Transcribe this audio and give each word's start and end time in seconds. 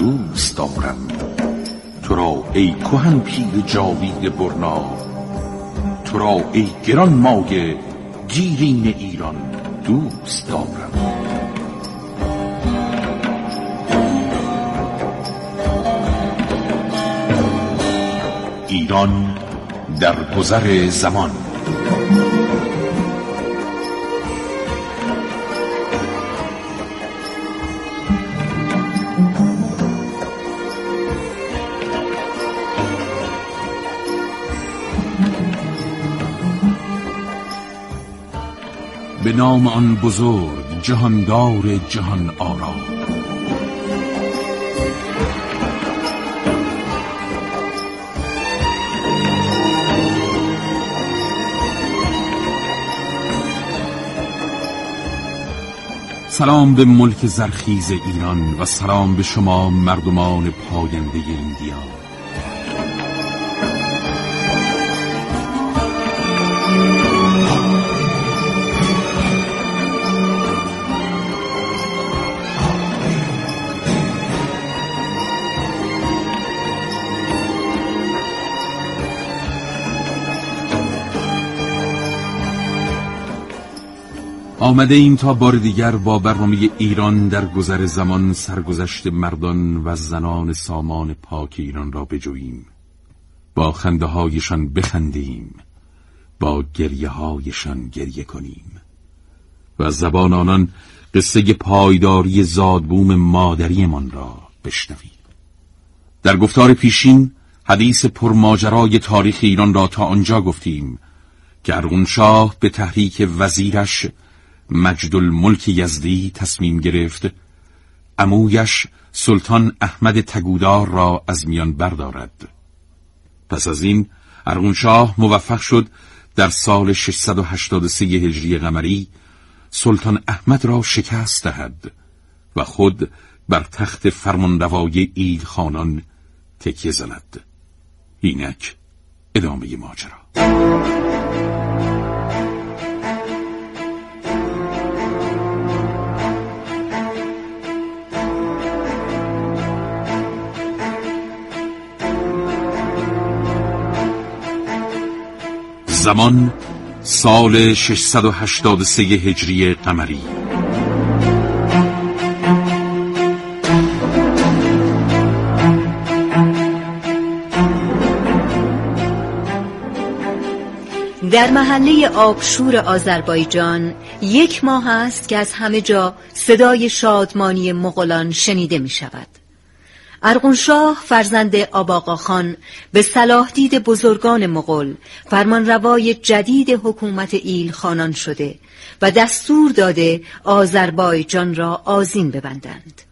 دوست 0.00 0.56
دارم. 0.56 0.96
تو 2.02 2.14
را 2.14 2.44
ای 2.52 2.74
کهن 2.74 3.20
پیر 3.20 3.62
جاوید 3.66 4.36
برنا. 4.36 4.84
تو 6.04 6.18
را 6.18 6.40
ای 6.52 6.68
گران 6.86 7.12
مایه 7.12 7.76
گیرین 8.28 8.94
ایران 8.98 9.36
دوست 9.84 10.48
دارم. 10.48 10.92
ایران 18.68 19.36
در 20.00 20.34
گذر 20.38 20.86
زمان. 20.88 21.30
به 39.24 39.32
نام 39.32 39.66
آن 39.66 39.94
بزرگ 39.94 40.82
جهاندار 40.82 41.76
جهان 41.88 42.30
آرا. 42.38 42.74
سلام 56.28 56.74
به 56.74 56.84
ملک 56.84 57.26
زرخیز 57.26 57.90
ایران 57.90 58.60
و 58.60 58.64
سلام 58.64 59.16
به 59.16 59.22
شما 59.22 59.70
مردمان 59.70 60.50
پاینده 60.50 61.14
این 61.14 61.56
دیار 61.58 61.99
آمده 84.70 84.94
ایم 84.94 85.16
تا 85.16 85.34
بار 85.34 85.56
دیگر 85.56 85.96
با 85.96 86.18
برنامه 86.18 86.70
ایران 86.78 87.28
در 87.28 87.46
گذر 87.46 87.86
زمان 87.86 88.32
سرگذشت 88.32 89.06
مردان 89.06 89.76
و 89.76 89.96
زنان 89.96 90.52
سامان 90.52 91.14
پاک 91.14 91.54
ایران 91.58 91.92
را 91.92 92.04
بجوییم. 92.04 92.66
با 93.54 93.72
خنده 93.72 94.06
هایشان 94.06 94.68
بخندیم 94.68 95.54
با 96.40 96.64
گریه 96.74 97.08
هایشان 97.08 97.88
گریه 97.88 98.24
کنیم. 98.24 98.80
و 99.78 99.90
زبان 99.90 100.32
آنان 100.32 100.68
قصه 101.14 101.52
پایداری 101.52 102.42
زادبوم 102.42 103.14
مادریمان 103.14 104.10
را 104.10 104.38
بشنویم. 104.64 105.20
در 106.22 106.36
گفتار 106.36 106.74
پیشین 106.74 107.30
حدیث 107.64 108.04
پرماجرای 108.06 108.98
تاریخ 108.98 109.38
ایران 109.40 109.74
را 109.74 109.86
تا 109.86 110.04
آنجا 110.04 110.40
گفتیم 110.40 110.98
که 111.64 111.76
ارغون 111.76 112.04
شاه 112.04 112.56
به 112.60 112.68
تحریک 112.68 113.28
وزیرش 113.38 114.06
مجد 114.70 115.14
الملک 115.14 115.68
یزدی 115.68 116.30
تصمیم 116.34 116.80
گرفت 116.80 117.26
امویش 118.18 118.86
سلطان 119.12 119.76
احمد 119.80 120.20
تگودار 120.20 120.88
را 120.88 121.24
از 121.28 121.48
میان 121.48 121.72
بردارد. 121.72 122.48
پس 123.48 123.68
از 123.68 123.82
این 123.82 124.06
ارغونشاه 124.46 125.14
موفق 125.18 125.60
شد 125.60 125.88
در 126.36 126.50
سال 126.50 126.92
683 126.92 128.04
هجری 128.04 128.58
قمری 128.58 129.08
سلطان 129.70 130.22
احمد 130.28 130.64
را 130.64 130.82
شکست 130.82 131.44
دهد 131.44 131.92
و 132.56 132.64
خود 132.64 133.10
بر 133.48 133.62
تخت 133.62 134.10
فرمانروای 134.10 135.10
ایل 135.14 135.44
خانان 135.44 136.02
تکیه 136.60 136.92
زند. 136.92 137.40
اینک 138.20 138.76
ادامه 139.34 139.76
ماجرا. 139.76 141.59
زمان 156.00 156.52
سال 157.02 157.74
683 157.74 159.02
هجری 159.02 159.74
قمری 159.74 160.20
در 171.30 171.50
محله 171.50 172.08
آبشور 172.08 172.76
آذربایجان 172.76 173.94
یک 174.22 174.64
ماه 174.64 174.88
است 174.88 175.28
که 175.28 175.36
از 175.36 175.52
همه 175.52 175.80
جا 175.80 176.14
صدای 176.34 176.88
شادمانی 176.88 177.72
مغولان 177.72 178.30
شنیده 178.30 178.78
می 178.78 178.88
شود. 178.88 179.29
ارغونشاه 180.22 181.02
فرزند 181.04 181.56
آباقا 181.56 182.16
خان 182.16 182.56
به 182.92 183.02
صلاح 183.02 183.50
دید 183.50 183.78
بزرگان 183.78 184.46
مغول 184.46 184.94
فرمانروای 185.30 186.14
جدید 186.14 186.70
حکومت 186.70 187.34
ایل 187.34 187.72
خانان 187.72 188.12
شده 188.12 188.54
و 189.02 189.10
دستور 189.10 189.72
داده 189.72 190.20
آذربایجان 190.44 191.54
را 191.54 191.82
آزین 191.84 192.30
ببندند. 192.30 193.02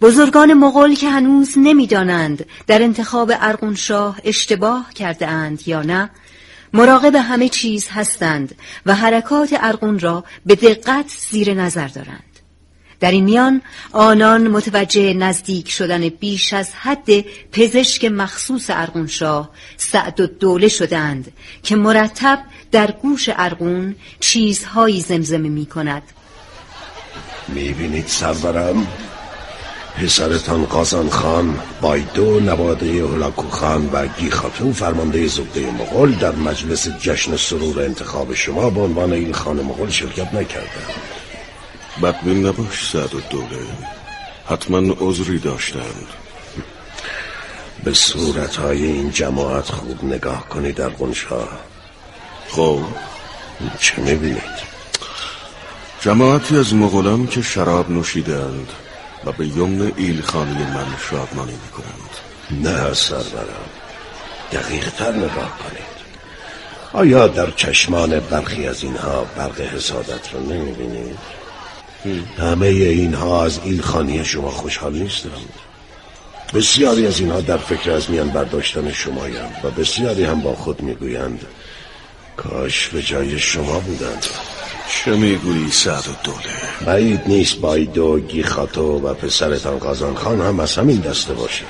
بزرگان 0.00 0.54
مغول 0.54 0.94
که 0.94 1.10
هنوز 1.10 1.54
نمی‌دانند 1.56 2.46
در 2.66 2.82
انتخاب 2.82 3.32
ارغونشاه 3.40 4.18
اشتباه 4.24 4.94
کرده 4.94 5.26
اند 5.26 5.68
یا 5.68 5.82
نه 5.82 6.10
مراقب 6.72 7.14
همه 7.14 7.48
چیز 7.48 7.88
هستند 7.90 8.54
و 8.86 8.94
حرکات 8.94 9.56
ارغون 9.60 9.98
را 9.98 10.24
به 10.46 10.54
دقت 10.54 11.12
زیر 11.30 11.54
نظر 11.54 11.88
دارند. 11.88 12.31
در 13.02 13.10
این 13.10 13.24
میان 13.24 13.62
آنان 13.92 14.48
متوجه 14.48 15.14
نزدیک 15.14 15.70
شدن 15.70 16.08
بیش 16.08 16.52
از 16.52 16.70
حد 16.74 17.20
پزشک 17.52 18.04
مخصوص 18.04 18.66
ارغونشاه 18.68 19.50
سعد 19.76 20.20
و 20.20 20.26
دوله 20.26 20.68
شدند 20.68 21.32
که 21.62 21.76
مرتب 21.76 22.38
در 22.72 22.90
گوش 22.90 23.28
ارغون 23.32 23.94
چیزهایی 24.20 25.00
زمزمه 25.00 25.48
می 25.48 25.66
کند 25.66 26.02
می‌بینید 27.48 28.06
سرورم؟ 28.06 28.86
پسرتان 29.96 30.64
قازان 30.64 31.08
خان 31.10 31.58
بایدو 31.80 32.40
نواده 32.40 32.86
هلاکو 32.86 33.48
خان 33.48 33.90
و 33.92 34.06
گی 34.06 34.30
خاتون 34.30 34.72
فرمانده 34.72 35.26
زبده 35.26 35.70
مغول 35.70 36.14
در 36.14 36.32
مجلس 36.34 36.88
جشن 36.88 37.36
سرور 37.36 37.82
انتخاب 37.82 38.34
شما 38.34 38.70
به 38.70 38.80
عنوان 38.80 39.12
این 39.12 39.32
خان 39.32 39.56
مغول 39.56 39.90
شرکت 39.90 40.34
نکردند 40.34 41.21
بدبین 42.02 42.46
نباش 42.46 42.90
سعد 42.90 43.14
و 43.14 43.20
دوله 43.20 43.66
حتما 44.48 44.94
عذری 45.00 45.38
داشتند. 45.38 46.06
به 47.84 47.94
صورتهای 47.94 48.84
این 48.84 49.10
جماعت 49.10 49.64
خوب 49.64 50.04
نگاه 50.04 50.48
کنید 50.48 50.74
در 50.74 50.88
قنشا 50.88 51.48
خب. 52.48 52.80
چه 53.78 54.00
می‌بینید 54.00 54.72
جماعتی 56.00 56.56
از 56.56 56.74
مغولان 56.74 57.26
که 57.26 57.42
شراب 57.42 57.90
نوشیدند 57.90 58.68
و 59.24 59.32
به 59.32 59.46
یمن 59.46 59.92
ایلخانی 59.96 60.64
من 60.64 60.86
شادمانی 61.10 61.52
می‌کنند. 61.52 62.10
نه 62.50 62.94
سرورم. 62.94 63.70
دقیق 64.52 64.90
تر 64.90 65.12
نگاه 65.12 65.58
کنید. 65.58 65.92
آیا 66.92 67.26
در 67.26 67.50
چشمان 67.50 68.20
برخی 68.20 68.68
از 68.68 68.82
اینها 68.82 69.24
برق 69.36 69.60
حسادت 69.60 70.34
رو 70.34 70.40
نمی‌بینید؟ 70.40 71.18
همه 72.38 72.66
اینها 72.66 73.44
از 73.44 73.60
این 73.64 73.80
خانی 73.80 74.24
شما 74.24 74.50
خوشحال 74.50 74.92
نیستند 74.92 75.52
بسیاری 76.54 77.06
از 77.06 77.20
اینها 77.20 77.40
در 77.40 77.56
فکر 77.56 77.90
از 77.90 78.10
میان 78.10 78.28
برداشتن 78.28 78.92
شمایند 78.92 79.56
و 79.64 79.70
بسیاری 79.70 80.24
هم 80.24 80.40
با 80.40 80.54
خود 80.54 80.82
می‌گویند 80.82 81.46
کاش 82.36 82.88
به 82.88 83.02
جای 83.02 83.38
شما 83.38 83.80
بودند. 83.80 84.26
چه 84.88 85.10
می‌گویی 85.10 85.70
سعد 85.70 86.08
و 86.08 86.12
دوله؟ 86.24 86.86
بعید 86.86 87.20
نیست 87.26 87.56
بایدو 87.56 88.20
گیخاتو 88.20 88.82
و 88.82 89.14
پسرتان 89.14 89.78
قازان 89.78 90.14
خان 90.14 90.40
هم 90.40 90.60
از 90.60 90.76
همین 90.78 91.00
دسته 91.00 91.34
باشد 91.34 91.64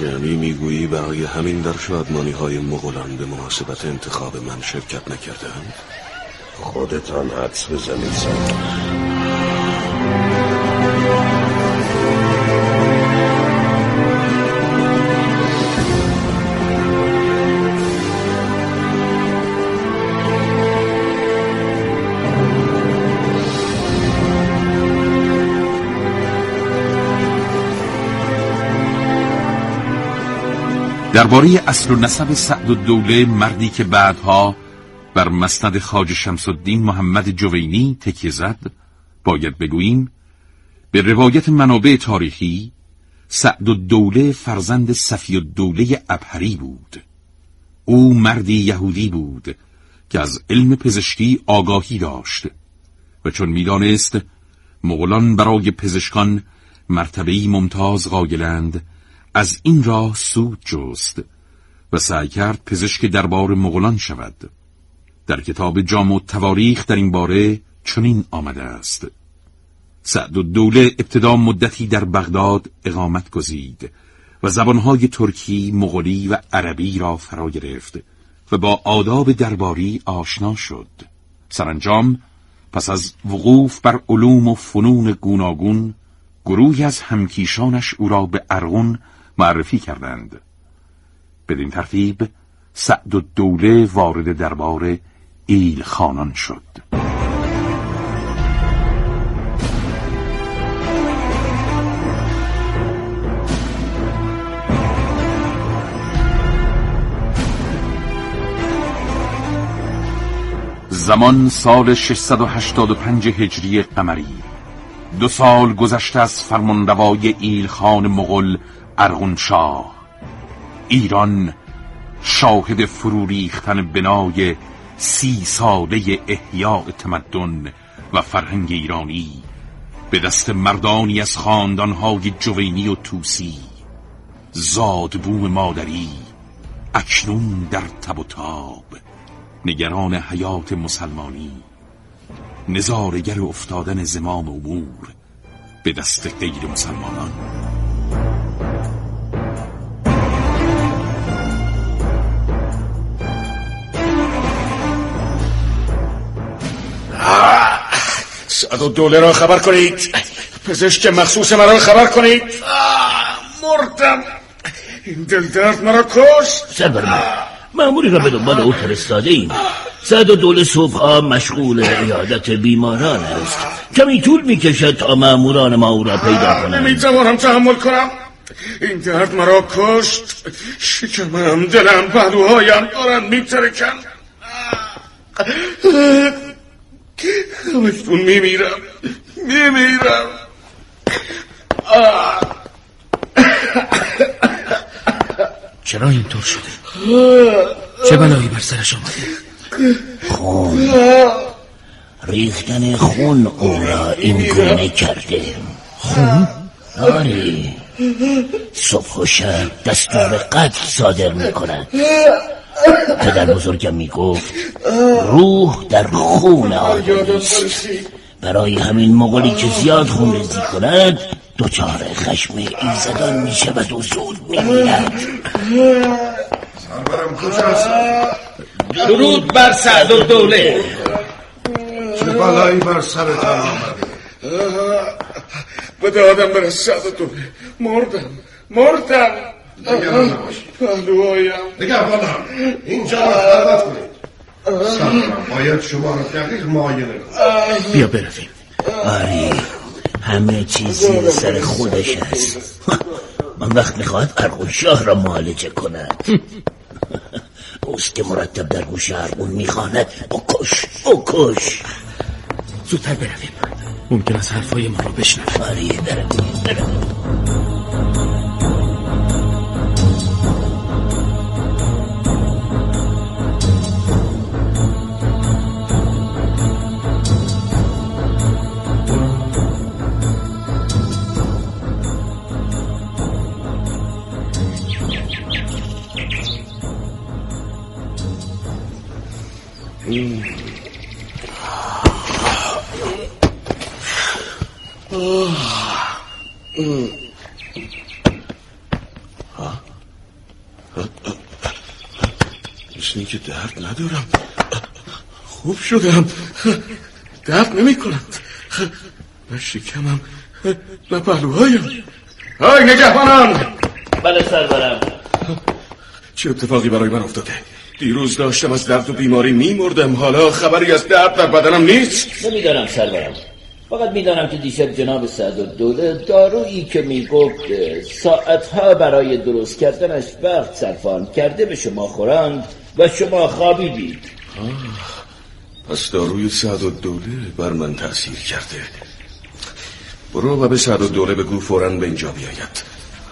یعنی 0.00 0.34
می‌گویی 0.34 0.86
برای 0.86 1.24
همین 1.24 1.60
در 1.60 1.78
شادمانی 1.78 2.30
های 2.30 2.58
مغولان 2.58 3.16
به 3.16 3.24
مناسبت 3.24 3.84
انتخاب 3.84 4.36
من 4.36 4.62
شرکت 4.62 5.10
نکردند 5.10 5.74
خودتان 6.60 7.30
حدس 7.30 7.70
بزنید. 7.70 8.12
سر 8.12 9.11
درباره 31.14 31.62
اصل 31.66 31.90
و 31.90 31.96
نسب 31.96 32.32
سعد 32.32 32.70
و 32.70 32.74
دوله 32.74 33.24
مردی 33.24 33.68
که 33.68 33.84
بعدها 33.84 34.56
بر 35.14 35.28
مسند 35.28 35.78
خاج 35.78 36.12
شمس 36.12 36.48
الدین 36.48 36.82
محمد 36.82 37.30
جوینی 37.30 37.96
تکیه 38.00 38.30
زد 38.30 38.70
باید 39.24 39.58
بگوییم 39.58 40.10
به 40.90 41.02
روایت 41.02 41.48
منابع 41.48 41.96
تاریخی 41.96 42.72
سعد 43.28 43.68
و 43.68 43.74
دوله 43.74 44.32
فرزند 44.32 44.92
صفی 44.92 45.36
و 45.36 45.40
دوله 45.40 46.02
ابهری 46.08 46.56
بود. 46.56 47.02
او 47.84 48.14
مردی 48.14 48.56
یهودی 48.56 49.08
بود 49.08 49.56
که 50.10 50.20
از 50.20 50.42
علم 50.50 50.76
پزشکی 50.76 51.40
آگاهی 51.46 51.98
داشت 51.98 52.46
و 53.24 53.30
چون 53.30 53.48
می‌دانست 53.48 54.18
مغولان 54.84 55.36
برای 55.36 55.70
پزشکان 55.70 56.42
مرتبهی 56.88 57.48
ممتاز 57.48 58.08
قایلند 58.08 58.82
از 59.34 59.60
این 59.62 59.82
راه 59.82 60.14
سود 60.14 60.58
جست 60.64 61.22
و 61.92 61.98
سعی 61.98 62.28
کرد 62.28 62.60
پزشک 62.66 63.06
دربار 63.06 63.54
مغولان 63.54 63.96
شود. 63.96 64.50
در 65.26 65.40
کتاب 65.40 65.80
جام 65.80 66.12
و 66.12 66.20
تواریخ 66.20 66.86
در 66.86 66.96
این 66.96 67.10
باره 67.10 67.60
چنین 67.84 68.24
آمده 68.30 68.62
است. 68.62 69.06
سعد 70.02 70.36
و 70.36 70.42
دوله 70.42 70.90
ابتدا 70.98 71.36
مدتی 71.36 71.86
در 71.86 72.04
بغداد 72.04 72.70
اقامت 72.84 73.30
گزید 73.30 73.90
و 74.42 74.48
زبانهای 74.48 75.08
ترکی، 75.08 75.72
مغولی 75.72 76.28
و 76.28 76.38
عربی 76.52 76.98
را 76.98 77.16
فرا 77.16 77.50
گرفت 77.50 77.98
و 78.52 78.58
با 78.58 78.80
آداب 78.84 79.32
درباری 79.32 80.02
آشنا 80.04 80.54
شد. 80.54 80.88
سرانجام 81.48 82.22
پس 82.72 82.90
از 82.90 83.12
وقوف 83.24 83.80
بر 83.80 84.00
علوم 84.08 84.48
و 84.48 84.54
فنون 84.54 85.12
گوناگون 85.12 85.94
گروهی 86.46 86.84
از 86.84 87.00
همکیشانش 87.00 87.94
او 87.94 88.08
را 88.08 88.26
به 88.26 88.44
ارغون 88.50 88.98
معرفی 89.38 89.78
کردند. 89.78 90.40
بدین 91.48 91.70
ترتیب 91.70 92.28
سعد 92.74 93.14
و 93.14 93.20
دوله 93.20 93.88
وارد 93.92 94.36
دربار 94.36 94.98
ایل 95.46 95.82
خانان 95.82 96.32
شد. 96.32 96.62
زمان 110.88 111.48
سال 111.48 111.94
685 111.94 113.28
هجری 113.28 113.82
قمری. 113.82 114.26
دو 115.20 115.28
سال 115.28 115.72
گذشته 115.74 116.20
از 116.20 116.44
فرمانروای 116.44 117.34
ایلخان 117.38 118.06
مغل 118.06 118.56
ارغنشاه 119.02 119.94
ایران 120.88 121.54
شاهد 122.22 122.84
فرو 122.84 123.26
ریختن 123.26 123.86
بنای 123.86 124.56
سی 124.96 125.44
ساله 125.44 126.18
احیاء 126.28 126.84
تمدن 126.98 127.72
و 128.12 128.20
فرهنگ 128.20 128.72
ایرانی 128.72 129.42
به 130.10 130.18
دست 130.18 130.50
مردانی 130.50 131.20
از 131.20 131.36
خاندانهای 131.36 132.30
جوینی 132.30 132.88
و 132.88 132.94
توسی 132.94 133.54
زادبوم 134.52 135.46
مادری 135.46 136.08
اکنون 136.94 137.68
در 137.70 137.80
تب 137.80 138.18
و 138.18 138.24
تاب. 138.24 138.84
نگران 139.64 140.14
حیات 140.14 140.72
مسلمانی. 140.72 141.62
نظارگر 142.68 143.40
افتادن 143.40 144.04
زمام 144.04 144.48
امور 144.48 145.14
به 145.84 145.92
دست 145.92 146.34
غیر 146.40 146.66
مسلمانان. 146.72 147.32
سعد 158.62 158.82
و 158.82 158.88
دوله 158.88 159.20
را 159.20 159.32
خبر 159.32 159.58
کنید. 159.58 160.14
پزشک 160.68 161.06
مخصوص 161.06 161.52
مرا 161.52 161.78
خبر 161.78 162.06
کنید. 162.06 162.42
مردم. 163.62 164.22
این 165.04 165.22
دل 165.22 165.48
درد 165.48 165.84
مرا 165.84 166.02
کشت. 166.02 166.64
سربرمه 166.74 167.22
معمولی 167.74 168.10
را 168.10 168.18
به 168.18 168.30
دنبال 168.30 168.60
او 168.60 168.72
فرستاده 168.72 169.30
ایم 169.30 169.50
سعد 170.04 170.30
و 170.30 170.36
دول 170.36 170.64
صبح 170.64 171.20
مشغول 171.20 171.84
عیادت 171.84 172.50
بیماران 172.50 173.24
است. 173.24 173.58
کمی 173.96 174.20
طول 174.20 174.42
می‌کشد 174.42 174.96
تا 174.96 175.14
معموران 175.14 175.76
ما 175.76 175.88
او 175.88 176.04
را 176.04 176.16
پیدا 176.16 176.54
کنند. 176.62 176.74
نمی‌توانم 176.74 177.36
تحمل 177.36 177.74
کنم. 177.74 178.10
این 178.80 178.98
درد 178.98 179.34
مرا 179.34 179.64
کشت. 179.76 180.22
شکمم 180.78 181.66
دلم 181.66 182.08
پهلوهایم 182.08 182.86
دارند 182.86 183.34
میترکم 183.34 183.94
همشتون 187.74 188.20
میمیرم. 188.20 188.80
میمیرم. 189.36 190.26
چرا 195.84 196.08
اینطور 196.08 196.42
شده؟ 196.42 196.62
چه 198.08 198.16
بلایی 198.16 198.48
بر 198.48 198.58
سرش 198.58 198.94
آمده؟ 198.94 199.92
خون. 200.28 200.90
ریختن 202.26 202.96
خون 202.96 203.46
او 203.46 203.84
را 203.84 204.12
این 204.12 204.46
گونه 204.46 204.88
کرده. 204.88 205.42
خون؟ 205.98 206.48
آری 207.00 207.74
صبح 208.72 209.14
و 209.14 209.26
شب 209.26 209.70
دستور 209.84 210.28
قتل 210.52 210.84
صادر 210.86 211.32
می 211.32 211.52
کند 211.52 211.88
پدر 213.20 213.54
بزرگم 213.54 213.94
می 213.94 214.08
گفت 214.08 214.54
روح 215.30 215.84
در 215.84 216.06
خون 216.06 216.72
آدمی 216.72 217.36
است 217.36 217.88
برای 218.40 218.78
همین 218.78 219.14
مغولی 219.14 219.50
که 219.50 219.66
زیاد 219.66 220.06
خون 220.06 220.32
ریزی 220.32 220.60
کند 220.72 221.18
دچار 221.58 222.00
خشم 222.14 222.54
ایزدان 222.56 223.42
می 223.42 223.52
شود 223.52 223.92
و 223.92 224.02
زود 224.02 224.36
می 224.48 224.58
میرد 224.58 225.12
سربرم 226.88 227.36
کجاست 227.36 227.88
درود 228.94 229.52
بر 229.54 229.72
سعد 229.72 230.10
و 230.10 230.22
دوله. 230.22 230.84
چه 232.18 232.24
بلایی 232.24 232.78
بر 232.78 233.00
سرتان 233.00 233.58
آمده 233.58 234.12
به 236.00 236.10
دادم 236.10 236.52
برسد 236.52 237.16
دوله. 237.18 237.48
مردم 237.80 238.30
مردم. 238.70 239.30
نگران 239.80 240.30
نباشید. 240.30 240.64
پهلوهایم 240.80 241.52
نگهبانان 241.80 242.34
اینجا 242.86 243.18
را 243.20 243.80
کنید. 243.80 244.12
باید 245.50 245.80
شما 245.80 246.14
را 246.14 246.22
دقیق 246.22 246.66
معاینه 246.66 247.06
کنید. 247.06 247.92
بیا 247.92 248.06
برویم 248.06 248.48
آری 249.04 249.50
همه 250.22 250.64
چیز 250.64 250.98
زیر 251.00 251.30
سر 251.30 251.60
خودش 251.60 252.16
است 252.16 252.80
من 253.58 253.68
وقت 253.68 253.98
می‌خواهد 253.98 254.32
ارغون 254.36 254.68
شاه 254.68 255.04
را 255.04 255.14
معالجه 255.14 255.70
کند 255.70 256.24
اوست 257.86 258.14
که 258.14 258.22
مرتب 258.22 258.68
در 258.68 258.82
گوش 258.82 259.10
ارغون 259.12 259.50
می‌خواند. 259.50 260.06
بکش 260.30 260.84
بکش 261.04 261.82
زودتر 262.90 263.14
برویم 263.14 263.50
ممکن 264.10 264.36
است 264.36 264.52
حرفای 264.52 264.88
ما 264.88 264.98
را 265.00 265.10
بشنوه 265.10 265.70
آری 265.70 265.88
برویم 265.88 266.26
برویم 266.64 267.61
مثل 290.06 290.14
اینکه 303.14 303.38
درد 303.38 303.72
ندارم. 303.78 304.26
خوب 305.46 305.78
شدم. 305.78 306.24
درد 307.44 307.78
نمی 307.78 307.96
کند 307.96 308.36
نه 309.50 309.58
شکمم 309.58 310.20
نه 311.10 311.18
پهلوهایم. 311.18 312.04
های 312.60 312.84
نگهبانان! 312.84 313.76
بله 314.24 314.42
سرورم. 314.42 315.00
چه 316.34 316.50
اتفاقی 316.50 316.88
برای 316.88 317.08
من 317.08 317.22
افتاده؟ 317.22 317.71
دیروز 318.02 318.36
داشتم 318.36 318.72
از 318.72 318.86
درد 318.86 319.10
و 319.10 319.12
بیماری 319.12 319.52
میمردم. 319.52 320.14
حالا 320.14 320.50
خبری 320.50 320.92
از 320.92 321.08
درد 321.08 321.34
در 321.34 321.46
بدنم 321.46 321.84
نیست. 321.84 322.46
نمی‌دانم 322.46 322.86
سرورم. 322.86 323.34
فقط 323.90 324.10
می‌دانم 324.10 324.48
که 324.48 324.56
دیشب 324.56 324.92
جناب 324.92 325.26
سعد 325.26 325.58
و 325.58 325.66
دوله 325.66 326.24
دارویی 326.28 326.84
که 326.84 327.02
می‌گفت 327.02 327.60
ساعتها 328.22 328.94
برای 328.94 329.36
درست 329.36 329.78
کردنش 329.78 330.24
وقت 330.42 330.74
صرفان 330.74 331.26
کرده 331.36 331.64
به 331.64 331.74
شما 331.74 332.06
خورند 332.06 332.64
و 332.98 333.08
شما 333.08 333.48
خوابیدید 333.48 334.18
پس 335.90 336.10
داروی 336.10 336.48
سعد 336.48 336.82
و 336.82 336.90
دوله 336.90 337.26
بر 337.56 337.70
من 337.70 337.94
تأثیر 337.94 338.34
کرده. 338.34 338.82
برو 340.34 340.64
و 340.64 340.68
به 340.68 340.76
سعد 340.76 341.02
و 341.02 341.08
دوله 341.08 341.34
بگو 341.34 341.60
فورا 341.60 341.88
به 341.88 342.06
اینجا 342.06 342.32
بیاید. 342.32 342.84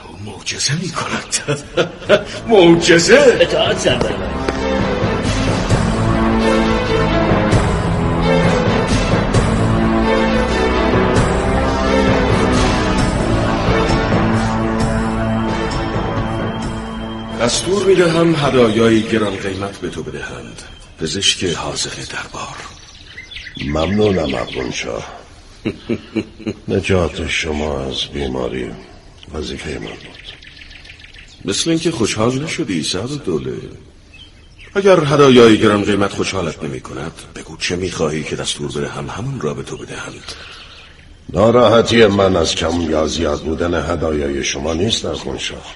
او 0.08 0.32
معجزه 0.32 0.72
می 0.82 0.88
کند 0.88 1.60
معجزه 2.50 3.36
اطاعت 3.40 3.78
سردار 3.78 4.50
دستور 17.50 17.83
می‌دهم 17.85 18.35
هدایایی 18.35 19.02
گران 19.02 19.37
قیمت 19.37 19.78
به 19.78 19.88
تو 19.88 20.02
بدهند. 20.02 20.62
پزشک 21.00 21.45
حاضر 21.45 21.90
دربار. 21.90 22.57
ممنونم 23.66 24.35
ارغون 24.35 24.71
شاه 24.71 25.09
نجات 26.69 27.28
شما 27.28 27.80
از 27.80 28.07
بیماری 28.14 28.71
وظیفه 29.35 29.71
من 29.78 29.87
بود. 29.87 30.35
مثل 31.45 31.71
اینکه 31.71 31.90
خوشحال 31.90 32.42
نشدی 32.42 32.83
سعد 32.83 33.25
دوله. 33.25 33.52
اگر 34.75 35.04
هدایای 35.04 35.59
گران 35.59 35.85
قیمت 35.85 36.12
خوشحالت 36.12 36.64
نمی 36.64 36.80
کند 36.80 37.12
بگو 37.37 37.57
چه 37.57 37.76
می‌خواهی 37.76 38.23
که 38.23 38.37
دستور 38.37 38.73
بدهم 38.73 39.09
همون 39.09 39.40
را 39.40 39.54
به 39.54 39.62
تو 39.62 39.76
بدهند. 39.76 40.25
ناراحتی 41.33 42.07
من 42.07 42.37
از 42.37 42.54
کم 42.54 42.90
یا 42.90 43.07
زیاد 43.07 43.42
بودن 43.42 43.92
هدایای 43.92 44.45
شما 44.45 44.75
نیست 44.75 45.04
ارغون 45.04 45.38
شاه 45.38 45.75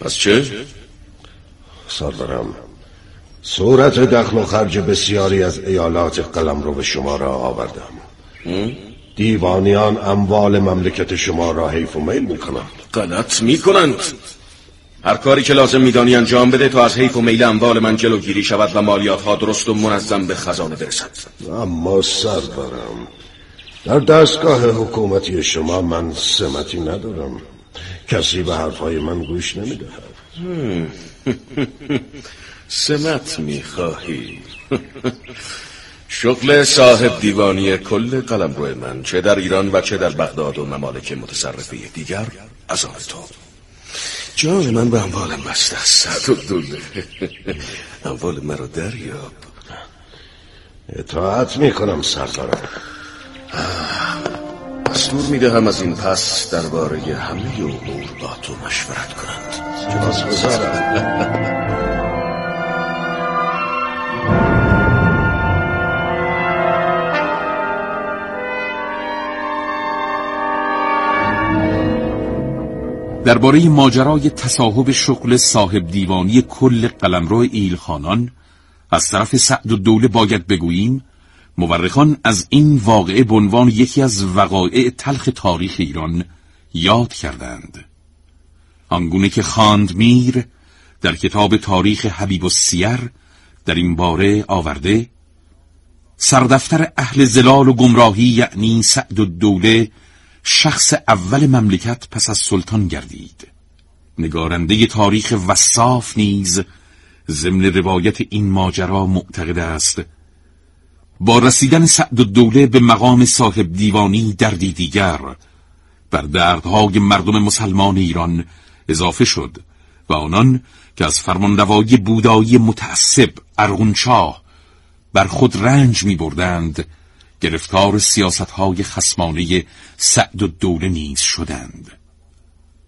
پس 0.00 0.14
چه؟ 0.14 0.44
سرورم 1.98 2.54
صورت 3.42 3.98
دخل 3.98 4.36
و 4.36 4.44
خرج 4.44 4.78
بسیاری 4.78 5.42
از 5.42 5.58
ایالات 5.58 6.18
قلم 6.38 6.62
رو 6.62 6.74
به 6.74 6.82
شما 6.82 7.16
را 7.16 7.32
آوردم. 7.32 7.92
دیوانیان 9.16 9.98
اموال 10.04 10.58
مملکت 10.58 11.16
شما 11.16 11.52
را 11.52 11.68
حیف 11.68 11.96
و 11.96 12.00
میل 12.00 12.24
می‌کنند. 12.24 12.70
غلط 12.94 13.42
می‌کنند. 13.42 13.94
هر 15.04 15.16
کاری 15.16 15.42
که 15.42 15.52
لازم 15.52 15.80
میدانی 15.80 16.16
انجام 16.16 16.50
بده 16.50 16.68
تا 16.68 16.84
از 16.84 16.98
حیف 16.98 17.16
و 17.16 17.20
میل 17.20 17.42
اموال 17.42 17.78
من 17.78 17.96
جلوگیری 17.96 18.42
شود 18.42 18.70
و 18.74 18.82
مالیات 18.82 19.22
ها 19.22 19.36
درست 19.36 19.68
و 19.68 19.74
منظم 19.74 20.26
به 20.26 20.34
خزانه 20.34 20.76
برسد. 20.76 21.10
اما 21.52 22.02
سرورم 22.02 23.08
در 23.84 23.98
دستگاه 23.98 24.70
حکومتی 24.70 25.42
شما 25.42 25.82
من 25.82 26.12
سمتی 26.12 26.80
ندارم. 26.80 27.40
کسی 28.08 28.42
به 28.42 28.54
حرفهای 28.54 28.98
من 28.98 29.22
گوش 29.22 29.56
نمی‌دهد. 29.56 30.04
سمت 32.68 33.38
می‌خواهی. 33.38 34.42
شغل 36.08 36.64
صاحب 36.64 37.20
دیوانی 37.20 37.78
کل 37.78 38.20
قلم 38.20 38.54
روی 38.54 38.74
من 38.74 39.02
چه 39.02 39.20
در 39.20 39.38
ایران 39.38 39.70
و 39.72 39.80
چه 39.80 39.96
در 39.96 40.10
بغداد 40.10 40.58
و 40.58 40.66
ممالک 40.66 41.12
متصرفه 41.12 41.76
دیگر 41.76 42.26
از 42.68 42.84
آن 42.84 42.94
تو. 43.08 43.24
جان 44.36 44.70
من 44.70 44.90
به 44.90 45.02
اموالم 45.02 45.42
بسته 45.42 45.76
است. 45.76 46.08
سعد 46.08 46.28
و 46.28 46.34
دوله 46.34 46.78
اموال 48.04 48.40
مرا 48.40 48.66
دریاب. 48.66 49.32
اطاعت 50.88 51.56
می‌کنم 51.56 52.02
سردارم. 52.02 52.68
دستور 54.94 55.26
می‌دهم 55.30 55.66
از 55.66 55.82
این 55.82 55.94
پس 55.94 56.50
درباره 56.50 56.98
همه 56.98 57.54
امور 57.58 58.04
با 58.20 58.36
تو 58.42 58.52
مشورت 58.66 59.14
کنند. 59.14 59.54
درباره 73.24 73.68
ماجرای 73.68 74.30
تصاحب 74.30 74.90
شغل 74.90 75.36
صاحب 75.36 75.90
دیوانی 75.90 76.42
کل 76.42 76.88
قلمرو 76.88 77.36
ایلخانان 77.36 78.30
از 78.90 79.08
طرف 79.08 79.36
سعد 79.36 79.72
و 79.72 79.76
دوله 79.76 80.08
باید 80.08 80.46
بگوییم 80.46 81.04
مورخان 81.58 82.16
از 82.24 82.46
این 82.48 82.76
واقعه 82.76 83.24
به 83.24 83.34
عنوان 83.34 83.68
یکی 83.68 84.02
از 84.02 84.24
وقایع 84.24 84.90
تلخ 84.90 85.28
تاریخ 85.34 85.74
ایران 85.78 86.24
یاد 86.74 87.12
کردند. 87.12 87.84
آنگونه 88.88 89.28
که 89.28 89.42
خاند 89.42 89.96
میر 89.96 90.44
در 91.00 91.16
کتاب 91.16 91.56
تاریخ 91.56 92.06
حبیب 92.06 92.44
السیر 92.44 93.10
در 93.64 93.74
این 93.74 93.96
باره 93.96 94.44
آورده 94.48 95.10
سردفتر 96.16 96.92
اهل 96.96 97.24
زلال 97.24 97.68
و 97.68 97.72
گمراهی 97.72 98.24
یعنی 98.24 98.82
سعد 98.82 99.20
و 99.20 99.24
دوله 99.24 99.90
شخص 100.42 100.94
اول 101.08 101.46
مملکت 101.46 102.08
پس 102.10 102.30
از 102.30 102.38
سلطان 102.38 102.88
گردید. 102.88 103.48
نگارنده 104.18 104.86
تاریخ 104.86 105.34
وصاف 105.48 106.18
نیز 106.18 106.62
ضمن 107.30 107.64
روایت 107.64 108.20
این 108.20 108.50
ماجرا 108.50 109.06
معتقد 109.06 109.58
است 109.58 110.02
با 111.20 111.38
رسیدن 111.38 111.86
سعد 111.86 112.20
و 112.20 112.24
دوله 112.24 112.66
به 112.66 112.80
مقام 112.80 113.24
صاحب 113.24 113.72
دیوانی 113.72 114.32
دردی 114.32 114.72
دیگر. 114.72 115.20
بر 116.10 116.22
دردهای 116.22 116.98
مردم 116.98 117.38
مسلمان 117.38 117.96
ایران 117.96 118.44
اضافه 118.88 119.24
شد 119.24 119.56
و 120.08 120.14
آنان 120.14 120.62
که 120.96 121.04
از 121.04 121.20
فرمانروایی 121.20 121.96
بودایی 121.96 122.58
متعصب 122.58 123.30
ارغنشاه 123.58 124.42
بر 125.12 125.26
خود 125.26 125.56
رنج 125.56 126.04
می 126.04 126.16
بردند 126.16 126.86
گرفتار 127.40 127.98
سیاست 127.98 128.50
های 128.50 128.82
خسمانه 128.82 129.64
سعد 129.96 130.42
و 130.42 130.46
دوله 130.46 130.88
نیز 130.88 131.20
شدند. 131.20 131.92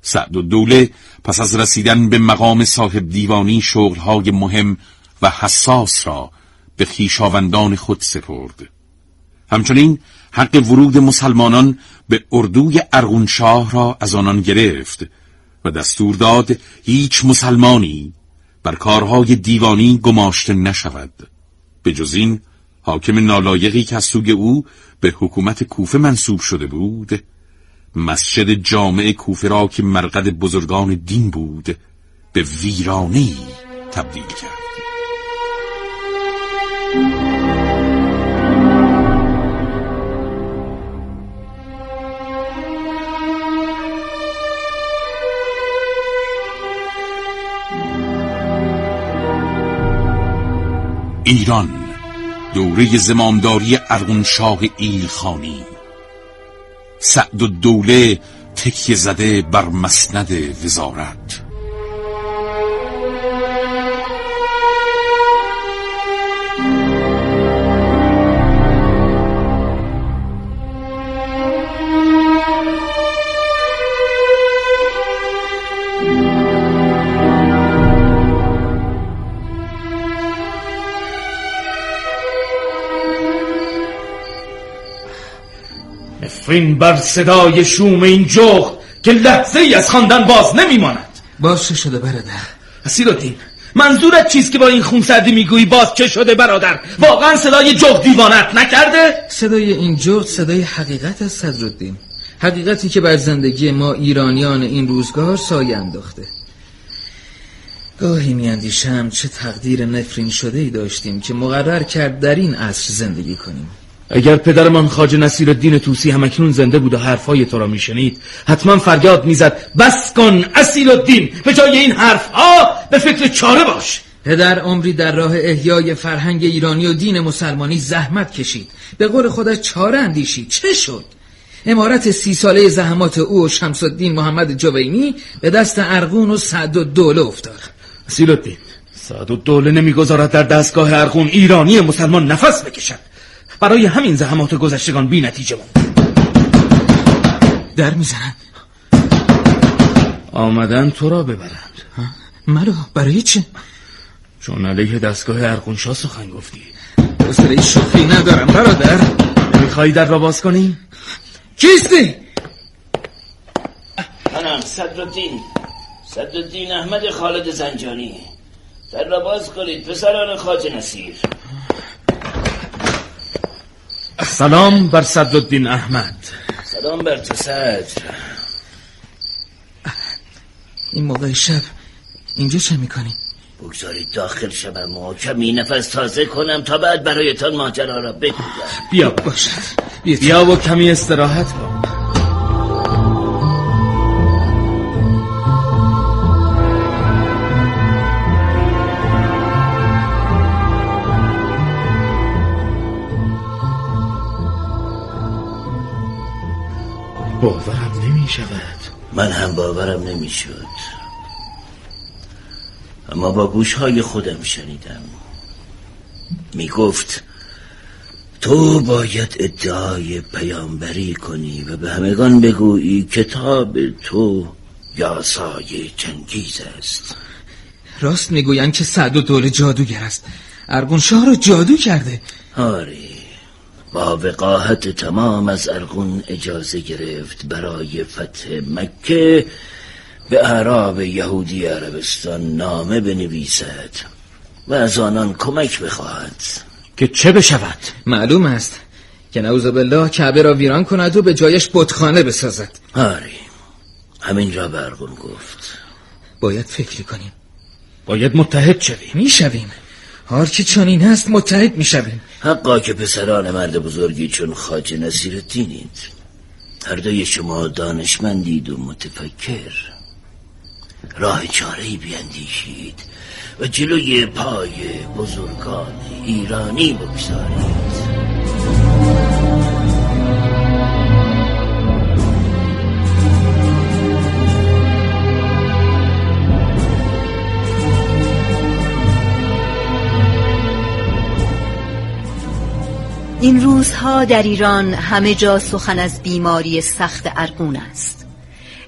سعد 0.02 0.36
و 0.36 0.42
دوله 0.42 0.90
پس 1.24 1.40
از 1.40 1.56
رسیدن 1.56 2.08
به 2.08 2.18
مقام 2.18 2.64
صاحب 2.64 3.08
دیوانی 3.08 3.60
شغلهای 3.60 4.30
مهم 4.30 4.76
و 5.22 5.30
حساس 5.30 6.06
را 6.06 6.30
به 6.76 6.84
خیشاوندان 6.84 7.76
خود 7.76 8.00
سپرد. 8.00 8.68
همچنین 9.50 9.98
حق 10.32 10.62
ورود 10.70 10.98
مسلمانان 10.98 11.78
به 12.08 12.24
اردوی 12.32 12.82
ارغونشاه 12.92 13.70
را 13.70 13.96
از 14.00 14.14
آنان 14.14 14.40
گرفت 14.40 15.06
و 15.64 15.70
دستور 15.70 16.14
داد 16.14 16.58
هیچ 16.84 17.24
مسلمانی 17.24 18.12
بر 18.62 18.74
کارهای 18.74 19.36
دیوانی 19.36 19.98
گماشته 19.98 20.54
نشود. 20.54 21.28
به 21.82 21.92
جز 21.92 22.14
این 22.14 22.40
حاکم 22.82 23.26
نالایقی 23.26 23.84
که 23.84 23.96
از 23.96 24.04
سوی 24.04 24.30
او 24.30 24.64
به 25.00 25.14
حکومت 25.18 25.64
کوفه 25.64 25.98
منصوب 25.98 26.40
شده 26.40 26.66
بود 26.66 27.22
مسجد 27.96 28.52
جامع 28.52 29.12
کوفه 29.12 29.48
را 29.48 29.66
که 29.66 29.82
مرقد 29.82 30.28
بزرگان 30.28 30.94
دین 30.94 31.30
بود 31.30 31.76
به 32.32 32.42
ویرانی 32.42 33.36
تبدیل 33.92 34.26
کرد. 34.26 34.65
ایران 51.26 51.68
دوره 52.54 52.98
زمامداری 52.98 53.78
ارغنشاه 53.90 54.58
ایلخانی. 54.76 55.64
سعد 56.98 57.42
و 57.42 57.46
دوله 57.46 58.18
تکیه 58.56 58.96
زده 58.96 59.42
بر 59.42 59.64
مسند 59.64 60.32
وزارت. 60.64 61.45
نفرین 86.46 86.78
بر 86.78 86.96
صدای 86.96 87.64
شوم 87.64 88.02
این 88.02 88.26
جغد 88.26 88.72
که 89.02 89.12
لحظه 89.12 89.58
ای 89.58 89.74
از 89.74 89.90
خواندن 89.90 90.24
باز 90.24 90.54
نمیماند. 90.54 91.08
باز 91.40 91.66
چه 91.68 91.74
شده 91.74 91.98
برادر. 91.98 92.46
اسیرالدین 92.84 93.34
منظورت 93.74 94.28
چیست 94.28 94.52
که 94.52 94.58
با 94.58 94.66
این 94.66 94.82
خونسردی 94.82 95.32
می‌گویی 95.32 95.64
باز 95.64 95.94
چه 95.94 96.08
شده 96.08 96.34
برادر؟ 96.34 96.80
واقعا 96.98 97.36
صدای 97.36 97.74
جغ 97.74 98.02
دیوانت 98.02 98.54
نکرده؟ 98.54 99.14
صدای 99.28 99.72
این 99.72 99.96
جغ 99.96 100.26
صدای 100.26 100.62
حقیقت 100.62 101.22
از 101.22 101.32
صدرالدین. 101.32 101.96
حقیقتی 102.38 102.88
که 102.88 103.00
بر 103.00 103.16
زندگی 103.16 103.70
ما 103.70 103.92
ایرانیان 103.92 104.62
این 104.62 104.88
روزگار 104.88 105.36
سایه 105.36 105.76
انداخته. 105.76 106.22
گاهی 108.00 108.34
میاندیشم 108.34 109.10
چه 109.10 109.28
تقدیر 109.28 109.86
نفرین 109.86 110.30
شده 110.30 110.58
ای 110.58 110.70
داشتیم 110.70 111.20
که 111.20 111.34
مقرر 111.34 111.82
کرد 111.82 112.20
در 112.20 112.34
این 112.34 112.54
عصر 112.54 112.92
زندگی 112.92 113.36
کنیم. 113.36 113.70
اگر 114.10 114.36
پدرمان 114.36 114.88
خاج 114.88 115.16
نصیر 115.16 115.50
الدین 115.50 115.78
توسی 115.78 116.10
همکنون 116.10 116.52
زنده 116.52 116.78
بود 116.78 116.94
و 116.94 116.98
حرفهای 116.98 117.44
تو 117.44 117.58
را 117.58 117.66
میشنید 117.66 118.18
حتما 118.46 118.78
فریاد 118.78 119.24
می‌زد 119.24 119.70
بس 119.78 120.12
کن 120.12 120.44
اصیل 120.54 120.90
الدین 120.90 121.30
به 121.44 121.54
جای 121.54 121.78
این 121.78 121.92
حرفها 121.92 122.70
به 122.90 122.98
فکر 122.98 123.28
چاره 123.28 123.64
باش. 123.64 124.00
پدر 124.24 124.58
عمری 124.58 124.92
در 124.92 125.16
راه 125.16 125.32
احیای 125.36 125.94
فرهنگ 125.94 126.44
ایرانی 126.44 126.86
و 126.86 126.92
دین 126.92 127.20
مسلمانی 127.20 127.78
زحمت 127.78 128.32
کشید. 128.32 128.68
به 128.98 129.08
قول 129.08 129.28
خودش 129.28 129.60
چاره 129.60 129.98
اندیشید. 129.98 130.48
چه 130.48 130.72
شد؟ 130.72 131.04
امارت 131.66 132.10
سی 132.10 132.34
ساله 132.34 132.68
زحمات 132.68 133.18
او 133.18 133.44
و 133.44 133.48
شمس 133.48 133.82
الدین 133.82 134.12
محمد 134.12 134.56
جوینی 134.56 135.14
به 135.40 135.50
دست 135.50 135.74
ارغون 135.78 136.30
و 136.30 136.36
سعد 136.36 136.76
و 136.76 136.84
دوله 136.84 137.22
افتاد. 137.22 137.60
اصیل 138.08 138.30
الدین 138.30 138.56
سعد 138.94 139.30
و 139.30 139.36
دوله 139.36 139.70
نمی‌گذارد 139.70 140.30
در 140.30 140.42
دستگاه 140.42 140.92
ارغون 140.92 141.28
ایرانی 141.28 141.80
مسلمان 141.80 142.26
نفس 142.26 142.62
بکشد. 142.64 143.15
برای 143.60 143.86
همین 143.86 144.16
زحمات 144.16 144.54
گذشتگان 144.54 145.06
بی 145.08 145.20
نتیجه 145.20 145.56
بود. 145.56 145.86
در 147.76 147.94
می‌زنن. 147.94 148.34
آمدن 150.32 150.90
تو 150.90 151.08
را 151.08 151.22
ببرند. 151.22 151.82
مرا؟ 152.46 152.74
برای 152.94 153.22
چه؟ 153.22 153.44
چون 154.40 154.66
علیه 154.66 154.98
دستگاه 154.98 155.42
ارقونشا 155.44 155.94
سخن 155.94 156.30
گفتی. 156.30 156.62
حوصله 157.20 157.62
شوخی 157.62 158.04
ندارم 158.04 158.46
برادر. 158.46 158.98
میخوایی 159.60 159.92
در 159.92 160.04
را 160.04 160.18
باز 160.18 160.42
کنی؟ 160.42 160.76
کیستی؟ 161.56 162.14
منم 164.34 164.60
صدرالدین 164.60 165.40
صدرالدین 166.10 166.72
احمد 166.72 167.10
خالد 167.10 167.50
زنجانی. 167.50 168.14
در 168.92 169.04
را 169.04 169.20
باز 169.20 169.50
کنید 169.50 169.86
پسران 169.86 170.36
خاج 170.36 170.66
نصیر. 170.76 171.14
سلام 174.38 174.88
بر 174.88 175.02
صدرالدین 175.02 175.66
احمد. 175.66 176.14
سلام 176.64 176.98
بر 176.98 177.16
تو 177.16 177.34
صدر. 177.34 177.84
این 180.92 181.04
موقع 181.04 181.32
شب 181.32 181.62
اینجا 182.34 182.58
چه 182.58 182.76
می‌کنی؟ 182.76 183.14
بگذارید 183.62 184.10
داخل 184.12 184.48
شوم 184.48 184.96
و 184.96 185.14
کمی 185.14 185.52
نفس 185.52 185.88
تازه 185.88 186.26
کنم 186.26 186.62
تا 186.62 186.78
بعد 186.78 187.04
برایتان 187.04 187.56
ماجرا 187.56 188.00
را 188.00 188.12
بگویم. 188.12 188.32
بیا 188.92 189.10
باشد 189.10 189.50
بیا, 190.04 190.18
بیا 190.18 190.44
و 190.44 190.56
کمی 190.56 190.90
استراحت 190.90 191.52
کن. 191.52 191.75
باورم 207.46 207.92
نمی 208.04 208.28
شود 208.28 208.80
من 209.12 209.32
هم 209.32 209.52
باورم 209.54 210.02
نمی 210.02 210.28
شد 210.28 210.66
اما 213.12 213.30
با 213.30 213.46
گوشهای 213.46 214.02
خودم 214.02 214.42
شنیدم. 214.42 215.02
می 216.54 216.68
گفت 216.68 217.22
تو 218.40 218.80
باید 218.80 219.36
ادعای 219.40 220.20
پیامبری 220.20 221.14
کنی 221.14 221.62
و 221.62 221.76
به 221.76 221.90
همگان 221.90 222.40
بگویی 222.40 223.02
کتاب 223.02 223.90
تو 223.90 224.48
یاسای 224.96 225.90
چنگیز 225.96 226.60
است. 226.78 227.16
راست 228.00 228.30
می‌گویند 228.30 228.72
که 228.72 228.84
سعد 228.84 229.16
و 229.16 229.20
دوله 229.20 229.50
جادوگر 229.50 230.02
است. 230.02 230.24
ارگون 230.68 230.98
شاه 230.98 231.26
رو 231.26 231.34
جادو 231.34 231.76
کرده. 231.76 232.20
آری 232.56 233.15
با 233.96 234.16
وقاحت 234.16 234.88
تمام 234.88 235.48
از 235.48 235.68
ارغون 235.68 236.24
اجازه 236.28 236.80
گرفت 236.80 237.46
برای 237.46 238.04
فتح 238.04 238.60
مکه 238.70 239.46
به 240.30 240.46
اعراب 240.46 241.00
یهودی 241.00 241.66
عربستان 241.66 242.56
نامه 242.56 243.00
بنویسد 243.00 243.90
و 244.68 244.74
از 244.74 244.98
آنان 244.98 245.34
کمک 245.34 245.80
بخواهد. 245.80 246.42
که 246.96 247.08
چه 247.08 247.32
بشود؟ 247.32 247.78
معلوم 248.06 248.46
است 248.46 248.80
که 249.32 249.40
نعوذ 249.40 249.66
بالله 249.66 250.08
کعبه 250.08 250.42
را 250.42 250.54
ویران 250.54 250.84
کند 250.84 251.16
و 251.16 251.22
به 251.22 251.34
جایش 251.34 251.70
بتخانه 251.74 252.22
بسازد. 252.22 252.70
آری 252.94 253.38
همین 254.20 254.54
را 254.54 254.68
برگون 254.68 255.14
گفت. 255.14 255.78
باید 256.40 256.66
فکری 256.66 257.04
کنیم. 257.04 257.32
باید 258.06 258.36
متحد 258.36 258.80
شویم. 258.80 259.10
می‌شویم. 259.14 259.70
هر 260.26 260.46
که 260.46 260.64
چنین 260.64 261.02
هست 261.02 261.30
متحد 261.30 261.76
می‌شویم 261.76 262.20
حقا 262.40 262.78
که 262.78 262.92
پسران 262.92 263.50
مرد 263.50 263.78
بزرگی 263.78 264.28
چون 264.28 264.54
خاج 264.54 264.94
نصیر 264.94 265.40
دینید 265.40 265.98
هر 266.86 266.96
دوی 266.96 267.26
شما 267.26 267.68
دانشمندید 267.68 268.70
و 268.70 268.76
متفکر. 268.76 269.72
راه 271.18 271.46
چاره 271.46 271.82
بیندیشید 271.82 273.02
و 273.60 273.66
جلوی 273.66 274.26
پای 274.26 274.70
بزرگان 275.16 275.92
ایرانی 276.24 276.92
بگذارید. 276.92 278.15
این 293.40 293.62
روزها 293.62 294.24
در 294.24 294.42
ایران 294.42 294.94
همه 294.94 295.34
جا 295.34 295.58
سخن 295.58 295.98
از 295.98 296.22
بیماری 296.22 296.80
سخت 296.80 297.26
ارگون 297.36 297.76
است. 297.76 298.26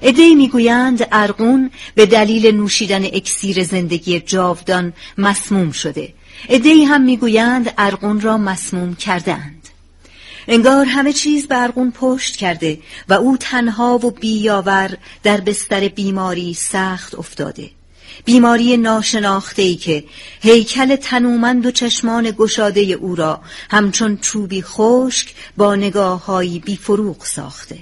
ادهی 0.01 0.35
می‌گویند 0.35 1.07
ارگون 1.11 1.71
به 1.95 2.05
دلیل 2.05 2.55
نوشیدن 2.55 3.05
اکسیر 3.05 3.63
زندگی 3.63 4.19
جاودان 4.19 4.93
مسموم 5.17 5.71
شده. 5.71 6.13
ادهی 6.49 6.83
هم 6.83 7.01
می‌گویند 7.01 7.73
ارگون 7.77 8.21
را 8.21 8.37
مسموم 8.37 8.95
کرده 8.95 9.33
اند. 9.33 9.67
انگار 10.47 10.85
همه 10.85 11.13
چیز 11.13 11.47
به 11.47 11.61
ارگون 11.61 11.91
پشت 11.91 12.35
کرده 12.35 12.79
و 13.09 13.13
او 13.13 13.37
تنها 13.37 13.99
و 14.03 14.11
بیاور 14.11 14.97
در 15.23 15.41
بستر 15.41 15.87
بیماری 15.87 16.53
سخت 16.53 17.15
افتاده. 17.15 17.69
بیماری 18.25 18.77
ناشناخته 18.77 19.61
ای 19.61 19.75
که 19.75 20.03
هیکل 20.41 20.95
تنومند 20.95 21.65
و 21.65 21.71
چشمان 21.71 22.31
گشاده 22.37 22.81
او 22.81 23.15
را 23.15 23.41
همچون 23.71 24.17
چوبی 24.17 24.61
خشک 24.61 25.33
با 25.57 25.75
نگاههایی 25.75 26.59
بی 26.59 26.77
فروغ 26.77 27.25
ساخته. 27.25 27.79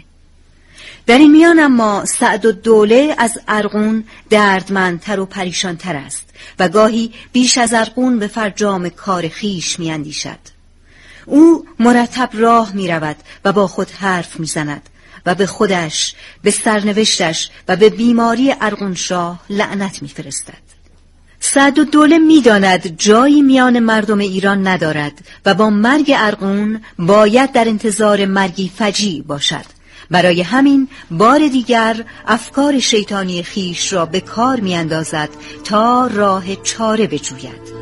در 1.06 1.18
این 1.18 1.32
میان 1.32 1.60
اما 1.60 2.06
سعد 2.06 2.46
و 2.46 2.52
دوله 2.52 3.16
از 3.18 3.40
ارغون 3.48 4.04
دردمندتر 4.30 5.20
و 5.20 5.26
پریشانتر 5.26 5.96
است 5.96 6.24
و 6.60 6.70
گاهی 6.70 7.14
بیش 7.32 7.58
از 7.58 7.74
ارغون 7.74 8.20
به 8.20 8.28
فرجام 8.28 8.90
کار 8.90 9.28
خیش 9.28 9.80
میاندیشد. 9.80 10.40
او 11.26 11.66
مرتب 11.80 12.30
راه 12.34 12.72
می 12.74 12.88
رود 12.88 13.16
و 13.46 13.54
با 13.54 13.68
خود 13.68 13.92
حرف 13.92 14.40
می 14.40 14.48
زند 14.48 14.90
و 15.28 15.36
به 15.36 15.46
خودش 15.46 16.16
به 16.44 16.52
سرنوشتش 16.52 17.50
و 17.68 17.76
به 17.76 17.90
بیماری 17.90 18.54
ارغونشاه 18.62 19.40
لعنت 19.50 20.02
میفرستد. 20.02 20.68
سعد 21.40 21.80
و 21.80 21.84
دوله 21.84 22.18
می‌داند 22.18 22.98
جایی 22.98 23.42
میان 23.42 23.80
مردم 23.80 24.20
ایران 24.20 24.68
ندارد 24.68 25.14
و 25.46 25.54
با 25.54 25.70
مرگ 25.70 26.14
ارغون 26.16 26.82
باید 27.00 27.52
در 27.52 27.68
انتظار 27.68 28.26
مرگی 28.26 28.72
فجی 28.78 29.22
باشد. 29.22 29.66
برای 30.12 30.42
همین 30.42 30.88
بار 31.12 31.48
دیگر 31.48 32.04
افکار 32.28 32.80
شیطانی 32.80 33.44
خیش 33.44 33.94
را 33.94 34.06
به 34.06 34.20
کار 34.20 34.60
میاندازد 34.60 35.30
تا 35.64 36.08
راه 36.08 36.56
چاره 36.56 37.08
بجوید. 37.08 37.77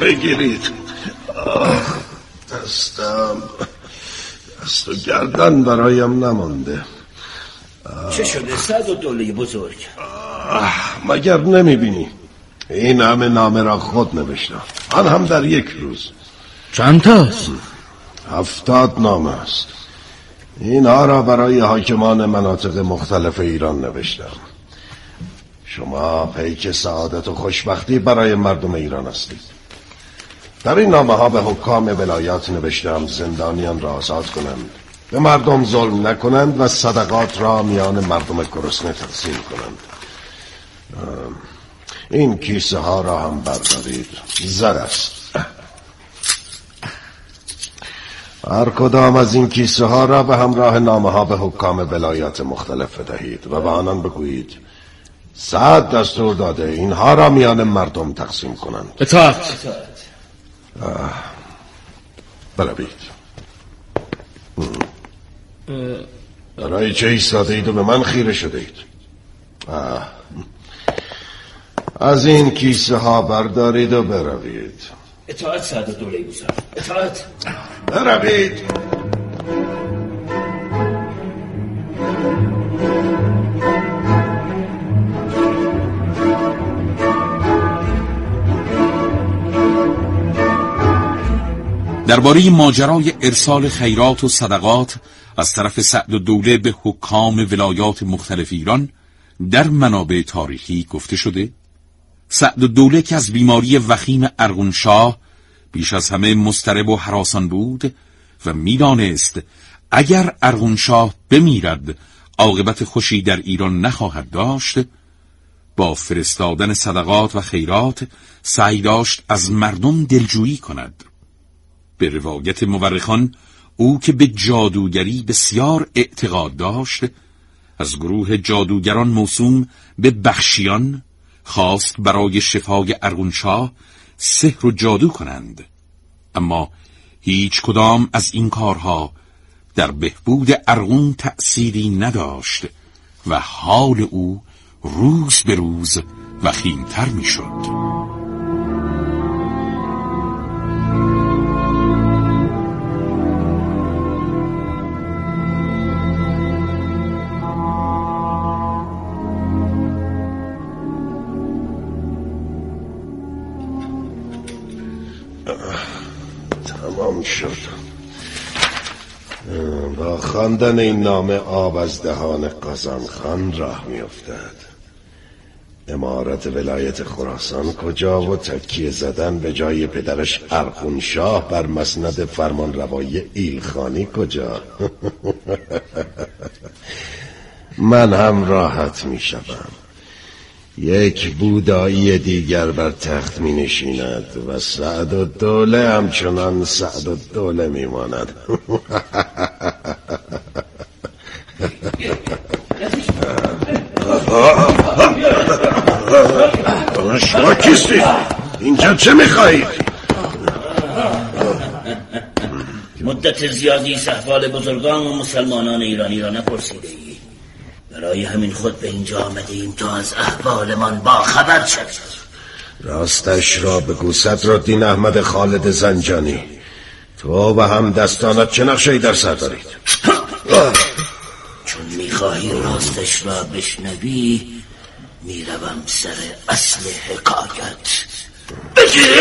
بگیرید. 0.00 0.62
دستم. 2.52 3.42
دست 4.62 4.88
و 4.88 4.94
گردن 4.94 5.62
برایم 5.62 6.24
نمانده. 6.24 6.84
چه 8.10 8.24
شده؟ 8.24 8.56
صد 8.56 8.88
و 8.88 8.94
دوله 8.94 9.32
بزرگ. 9.32 9.76
مگر 11.08 11.36
نمی 11.36 11.76
بینی 11.76 12.08
این 12.70 13.00
همه 13.00 13.28
نامه 13.28 13.62
را 13.62 13.78
خود 13.78 14.14
نوشتم. 14.14 14.62
آن 14.92 15.06
هم 15.06 15.26
در 15.26 15.44
یک 15.44 15.68
روز. 15.80 16.10
چند 16.72 17.02
تاست؟ 17.02 17.50
هفتاد 18.32 18.94
نامه 18.98 19.30
است. 19.30 19.66
اینها 20.60 21.04
را 21.06 21.22
برای 21.22 21.60
حاکمان 21.60 22.26
مناطق 22.26 22.78
مختلف 22.78 23.40
ایران 23.40 23.80
نوشتم. 23.80 24.36
شما 25.64 26.26
پیک 26.26 26.70
سعادت 26.70 27.28
و 27.28 27.34
خوشبختی 27.34 27.98
برای 27.98 28.34
مردم 28.34 28.74
ایران 28.74 29.06
هستید. 29.06 29.59
در 30.64 30.78
این 30.78 30.90
نامه 30.90 31.14
ها 31.14 31.28
به 31.28 31.40
حکام 31.40 31.86
ولایات 31.86 32.50
نوشتم 32.50 33.06
زندانیان 33.06 33.80
را 33.80 33.92
آزاد 33.92 34.26
کنند 34.26 34.70
به 35.10 35.18
مردم 35.18 35.64
ظلم 35.64 36.06
نکنند 36.06 36.60
و 36.60 36.68
صدقات 36.68 37.40
را 37.40 37.62
میان 37.62 38.04
مردم 38.04 38.42
گرسنه 38.42 38.92
تقسیم 38.92 39.34
کنند. 39.34 39.78
این 42.10 42.38
کیسه 42.38 42.78
ها 42.78 43.00
را 43.00 43.18
هم 43.18 43.40
بردارید 43.40 44.06
زر 44.44 44.74
است. 44.74 45.12
هر 48.50 48.70
کدام 48.70 49.16
از 49.16 49.34
این 49.34 49.48
کیسه 49.48 49.84
ها 49.84 50.04
را 50.04 50.22
به 50.22 50.36
همراه 50.36 50.78
نامه 50.78 51.10
ها 51.10 51.24
به 51.24 51.36
حکام 51.36 51.78
ولایات 51.78 52.40
مختلف 52.40 52.98
بدهید 52.98 53.46
و 53.46 53.60
به 53.60 53.68
آنان 53.68 54.02
بگویید 54.02 54.56
سعد 55.34 55.90
دستور 55.90 56.34
داده 56.34 56.64
اینها 56.64 57.14
را 57.14 57.30
میان 57.30 57.62
مردم 57.62 58.12
تقسیم 58.12 58.54
کنند. 58.54 58.92
اطاعت. 59.00 59.36
بروید 62.56 63.10
برای 66.56 66.94
چه 66.94 67.06
ایستاده 67.06 67.54
اید 67.54 67.68
و 67.68 67.72
به 67.72 67.82
من 67.82 68.02
خیره 68.02 68.32
شده 68.32 68.58
اید 68.58 68.90
از 72.00 72.26
این 72.26 72.50
کیسه 72.50 72.96
ها 72.96 73.22
بردارید 73.22 73.92
و 73.92 74.02
بروید. 74.02 74.80
اطاعت 75.28 75.62
سعد 75.62 75.98
دوله 75.98 76.18
بزرگ 76.18 76.50
اطاعت. 76.76 77.24
بروید. 77.86 78.60
درباره 92.10 92.50
ماجرای 92.50 93.12
ارسال 93.22 93.68
خیرات 93.68 94.24
و 94.24 94.28
صدقات 94.28 94.96
از 95.36 95.52
طرف 95.52 95.80
سعد 95.80 96.14
و 96.14 96.18
دوله 96.18 96.58
به 96.58 96.74
حکام 96.82 97.46
ولایات 97.50 98.02
مختلف 98.02 98.48
ایران 98.52 98.88
در 99.50 99.68
منابع 99.68 100.22
تاریخی 100.22 100.86
گفته 100.90 101.16
شده 101.16 101.52
سعد 102.28 102.62
و 102.62 102.68
دوله 102.68 103.02
که 103.02 103.16
از 103.16 103.30
بیماری 103.30 103.78
وخیم 103.78 104.28
ارغونشاه 104.38 105.18
بیش 105.72 105.92
از 105.92 106.10
همه 106.10 106.34
مسترب 106.34 106.88
و 106.88 106.96
حراسان 106.96 107.48
بود 107.48 107.94
و 108.46 108.52
می‌دانست 108.52 109.40
اگر 109.90 110.34
ارغونشاه 110.42 111.14
بمیرد 111.30 111.98
عاقبت 112.38 112.84
خوشی 112.84 113.22
در 113.22 113.36
ایران 113.36 113.80
نخواهد 113.80 114.30
داشت 114.30 114.78
با 115.76 115.94
فرستادن 115.94 116.74
صدقات 116.74 117.36
و 117.36 117.40
خیرات 117.40 118.06
سعی 118.42 118.82
داشت 118.82 119.22
از 119.28 119.50
مردم 119.50 120.04
دلجویی 120.04 120.56
کند. 120.56 121.04
به 122.00 122.08
روایت 122.08 122.62
مورخان 122.62 123.34
او 123.76 123.98
که 124.00 124.12
به 124.12 124.26
جادوگری 124.26 125.22
بسیار 125.22 125.90
اعتقاد 125.94 126.56
داشت 126.56 127.04
از 127.78 127.96
گروه 127.96 128.36
جادوگران 128.36 129.08
موسوم 129.08 129.68
به 129.98 130.10
بخشیان 130.10 131.02
خواست 131.44 131.96
برای 131.98 132.40
شفای 132.40 132.96
ارغونشاه 133.02 133.72
سحر 134.16 134.66
و 134.66 134.70
جادو 134.70 135.08
کنند 135.08 135.64
اما 136.34 136.70
هیچ 137.20 137.62
کدام 137.62 138.08
از 138.12 138.30
این 138.34 138.50
کارها 138.50 139.12
در 139.74 139.90
بهبود 139.90 140.50
ارغون 140.68 141.14
تأثیری 141.14 141.88
نداشت 141.88 142.66
و 143.26 143.40
حال 143.40 144.06
او 144.10 144.42
روز 144.82 145.42
به 145.42 145.54
روز 145.54 145.98
وخیمتر 146.42 147.08
می‌شد. 147.08 148.29
خواندن 170.60 170.78
این 170.78 171.00
نامه 171.00 171.36
آب 171.36 171.76
از 171.76 172.02
دهان 172.02 172.48
قزان 172.48 173.06
خان 173.06 173.58
راه 173.58 173.84
میافتد. 173.88 174.56
امارت 175.88 176.46
ولایت 176.46 177.02
خراسان 177.02 177.72
کجا 177.72 178.22
و 178.22 178.36
تکیه 178.36 178.90
زدن 178.90 179.38
به 179.38 179.52
جای 179.52 179.86
پدرش 179.86 180.40
ارخون 180.50 181.00
شاه 181.00 181.48
بر 181.48 181.66
مسند 181.66 182.24
فرمان 182.24 182.72
روایی 182.72 183.22
ایلخانی 183.34 184.08
کجا؟ 184.16 184.60
من 187.92 188.12
هم 188.12 188.44
راحت 188.44 189.04
می 189.04 189.18
شدم. 189.18 189.68
یک 190.78 191.34
بودایی 191.34 192.18
دیگر 192.18 192.70
بر 192.70 192.90
تخت 192.90 193.40
می 193.40 193.52
نشیند 193.52 194.44
و 194.48 194.58
سعد 194.58 195.12
و 195.12 195.24
دوله 195.24 195.88
همچنان 195.88 196.64
سعد 196.64 197.08
و 197.08 197.16
دوله 197.34 197.68
می 197.68 197.86
ماند 197.86 198.34
شما 207.18 207.54
کیستی؟ 207.54 208.02
اینجا 208.60 208.94
چه 208.94 209.14
می‌خواهید؟ 209.14 209.90
مدت 213.00 213.46
زیادی 213.46 213.98
سحوال 213.98 214.48
بزرگان 214.48 215.06
و 215.06 215.14
مسلمانان 215.14 215.82
ایرانی 215.82 216.20
را 216.20 216.30
نپرسیده 216.30 216.88
ای 216.88 217.16
برای 217.90 218.24
همین 218.24 218.52
خود 218.52 218.80
به 218.80 218.88
اینجا 218.88 219.20
آمدیم 219.20 219.72
تا 219.72 219.96
از 219.96 220.14
احوالمان 220.18 220.98
با 220.98 221.10
خبر 221.10 221.66
شد 221.66 222.10
راستش 222.80 223.62
را 223.62 223.80
بگو 223.80 224.12
دین 224.64 224.82
احمد 224.82 225.20
خالد 225.20 225.70
زنجانی 225.70 226.44
تو 227.18 227.54
و 227.54 227.60
هم 227.60 227.92
دستانت 227.92 228.50
چه 228.50 228.64
نقشه 228.64 228.98
در 228.98 229.14
سر 229.14 229.34
دارید 229.34 229.66
می‌خواهی 232.20 232.52
راستش 232.52 233.26
را 233.26 233.42
بشنوی 233.42 234.46
می‌روم 235.22 235.82
سر 235.86 236.08
اصل 236.48 236.80
حکایت. 237.08 237.88
بگیر! 238.76 239.20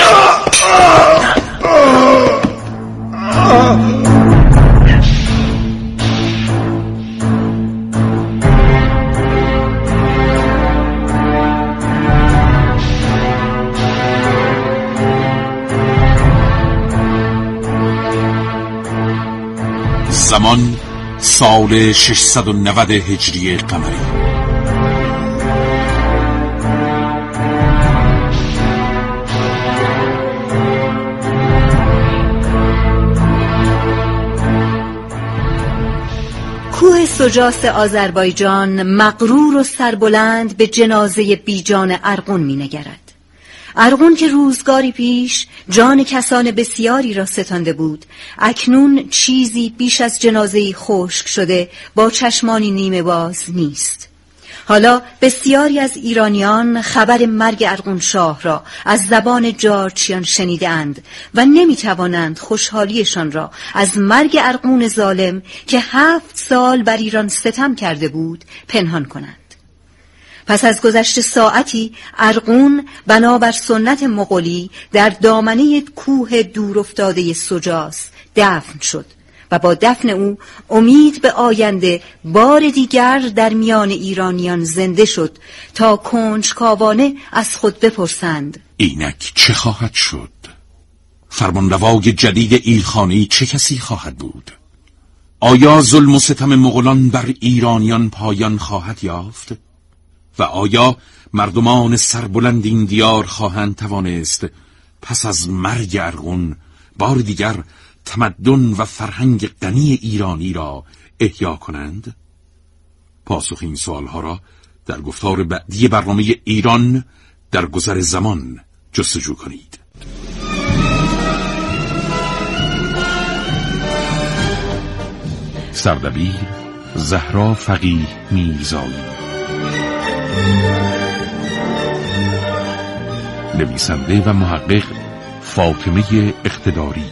زمان 20.10 20.89
سال 21.22 21.94
690 21.94 22.92
هجری 22.92 23.58
قمری 23.58 24.30
کوه 36.80 37.06
سجاست 37.06 37.66
آذربایجان 37.66 38.84
مقرور 38.84 39.56
و 39.56 39.64
سربلند 39.64 40.58
به 40.58 40.68
جنازه 40.68 41.36
بیجان 41.36 41.96
ارغون 42.04 42.42
می 42.42 42.56
نگرد. 42.56 43.09
ارغون 43.76 44.16
که 44.16 44.28
روزگاری 44.28 44.92
پیش 44.92 45.48
جان 45.70 46.04
کسان 46.04 46.52
بسیاری 46.52 47.14
را 47.14 47.26
ستانده 47.26 47.74
بود 47.74 48.06
اکنون 48.38 49.10
چیزی 49.10 49.74
بیش 49.78 50.02
از 50.02 50.20
جنازه 50.20 50.74
خشک 50.74 51.28
شده 51.28 51.70
با 51.96 52.10
چشمانی 52.10 52.72
نیمه 52.72 53.02
باز 53.02 53.44
نیست. 53.48 54.10
حالا 54.70 55.02
بسیاری 55.22 55.80
از 55.80 55.98
ایرانیان 55.98 56.82
خبر 56.82 57.26
مرگ 57.26 57.64
ارغون 57.68 58.00
شاه 58.00 58.42
را 58.42 58.64
از 58.86 59.06
زبان 59.06 59.58
جارچیان 59.58 60.24
شنیدند 60.24 61.04
و 61.36 61.46
نمی 61.46 61.76
توانند 61.76 62.40
خوشحالیشان 62.40 63.32
را 63.32 63.52
از 63.74 63.98
مرگ 63.98 64.38
ارغون 64.42 64.88
ظالم 64.88 65.42
که 65.68 65.80
هفت 65.80 66.38
سال 66.38 66.84
بر 66.84 66.98
ایران 66.98 67.28
ستم 67.28 67.76
کرده 67.76 68.08
بود 68.08 68.46
پنهان 68.68 69.06
کنند. 69.06 69.39
پس 70.50 70.66
از 70.66 70.82
گذشت 70.82 71.20
ساعتی 71.20 71.94
ارقون 72.18 72.88
بنابر 73.08 73.52
سنت 73.52 74.04
مغولی 74.04 74.70
در 74.92 75.10
دامنه 75.10 75.82
کوه 75.82 76.44
دور 76.44 76.80
افتاده 76.80 77.34
سجاس 77.34 78.08
دفن 78.36 78.80
شد 78.80 79.06
و 79.52 79.60
با 79.60 79.74
دفن 79.74 80.10
او 80.10 80.38
امید 80.70 81.22
به 81.22 81.32
آینده 81.32 82.02
بار 82.26 82.70
دیگر 82.70 83.20
در 83.20 83.54
میان 83.54 83.90
ایرانیان 83.90 84.64
زنده 84.64 85.06
شد 85.06 85.38
تا 85.74 85.98
کنجکاوانه 85.98 87.16
از 87.32 87.58
خود 87.58 87.80
بپرسند 87.80 88.60
اینک 88.78 89.32
چه 89.36 89.54
خواهد 89.54 89.94
شد؟ 89.94 90.32
فرمانروای 91.30 92.12
جدید 92.14 92.62
ایلخانی 92.64 93.26
چه 93.26 93.46
کسی 93.46 93.78
خواهد 93.78 94.18
بود؟ 94.18 94.52
آیا 95.40 95.82
ظلم 95.82 96.16
و 96.16 96.20
ستم 96.20 96.56
مغولان 96.56 97.10
بر 97.10 97.34
ایرانیان 97.40 98.10
پایان 98.10 98.58
خواهد 98.58 99.04
یافت؟ 99.04 99.69
و 100.40 100.44
آیا 100.44 100.98
مردمان 101.34 101.98
سربلند 101.98 102.66
این 102.66 102.86
دیار 102.86 103.26
خواهند 103.26 103.76
توانست 103.76 104.46
پس 105.02 105.26
از 105.26 105.50
مرگ 105.50 105.98
ارغون 106.02 106.56
بار 106.98 107.18
دیگر 107.18 107.64
تمدن 108.06 108.74
و 108.74 108.86
فرهنگ 108.86 109.48
غنی 109.48 109.94
ایرانی 110.02 110.54
را 110.54 110.84
احیا 111.20 111.56
کنند؟ 111.56 112.16
پاسخ 113.26 113.58
این 113.62 113.76
سوالها 113.76 114.20
را 114.20 114.40
در 114.86 115.02
گفتار 115.02 115.44
بعدی 115.44 115.88
برنامه 115.88 116.36
ایران 116.44 117.04
در 117.52 117.66
گذر 117.66 118.00
زمان 118.00 118.60
جستجو 118.94 119.34
کنید 119.36 119.80
سردبیر 125.72 126.48
زهرا 126.96 127.54
فقیه 127.54 128.32
میرزایی 128.32 129.19
نویسنده 133.60 134.22
و 134.26 134.34
محقق 134.34 134.84
فاطمه 135.42 136.34
اقتداری. 136.46 137.06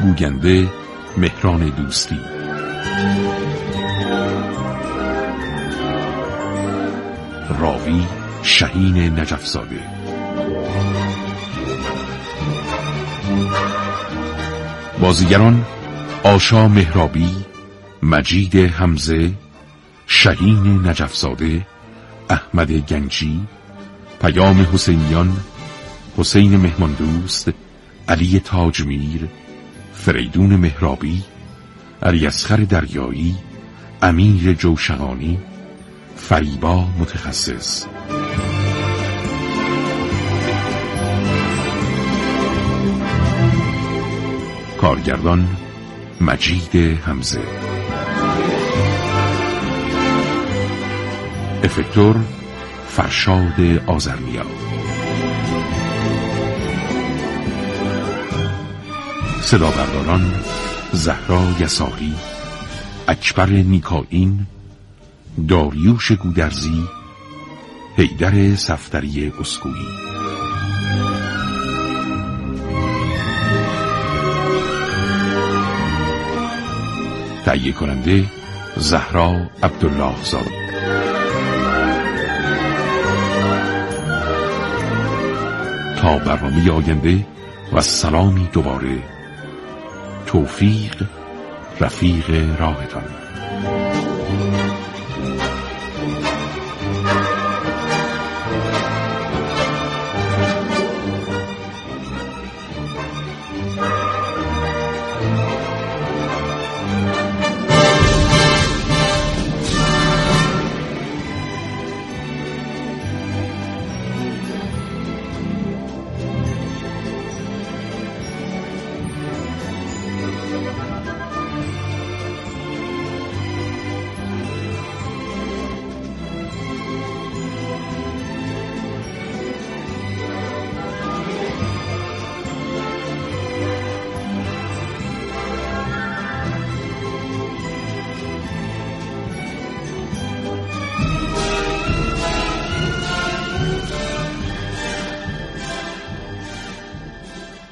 گوینده 0.00 0.68
مهران 1.16 1.68
دوستی. 1.68 2.20
راوی 7.60 8.06
شهین 8.42 9.18
نجفزاده. 9.20 9.80
بازیگران 15.00 15.66
آشا 16.24 16.68
مهرابی 16.68 17.44
مجید 18.04 18.56
حمزه 18.56 19.32
شهین 20.06 20.86
نجفزاده 20.86 21.66
احمد 22.30 22.72
گنجی 22.72 23.40
پیام 24.20 24.66
حسینیان 24.72 25.36
حسین 26.16 26.56
مهماندوست 26.56 27.48
علی 28.08 28.40
تاجمیر 28.40 29.28
فریدون 29.94 30.56
مهرابی 30.56 31.22
علیسخر 32.02 32.56
دریایی 32.56 33.36
امیر 34.02 34.52
جوشقانی 34.52 35.38
فریبا 36.16 36.88
متخصص. 36.98 37.84
کارگردان 44.78 45.48
مجید 46.20 46.74
همزه 46.76 47.73
افکتور 51.64 52.16
فرشاد 52.88 53.60
آزرمیا 53.86 54.42
صدا 59.42 59.70
برداران 59.70 60.34
زهرا 60.92 61.40
یساری 61.60 62.14
اکبر 63.08 63.46
نیکاین 63.46 64.46
داریوش 65.48 66.12
گودرزی 66.12 66.84
حیدر 67.96 68.54
سفتری 68.54 69.32
اسکویی 69.40 69.88
تهیه 77.44 77.72
کننده 77.72 78.24
زهرا 78.76 79.36
عبدالله 79.62 80.24
زاد 80.24 80.63
تا 86.04 86.18
برنامه 86.18 86.70
آینده 86.70 87.26
و 87.72 87.80
سلامی 87.80 88.48
دوباره. 88.52 88.98
توفیق 90.26 91.06
رفیق 91.80 92.60
راهتان. 92.60 93.04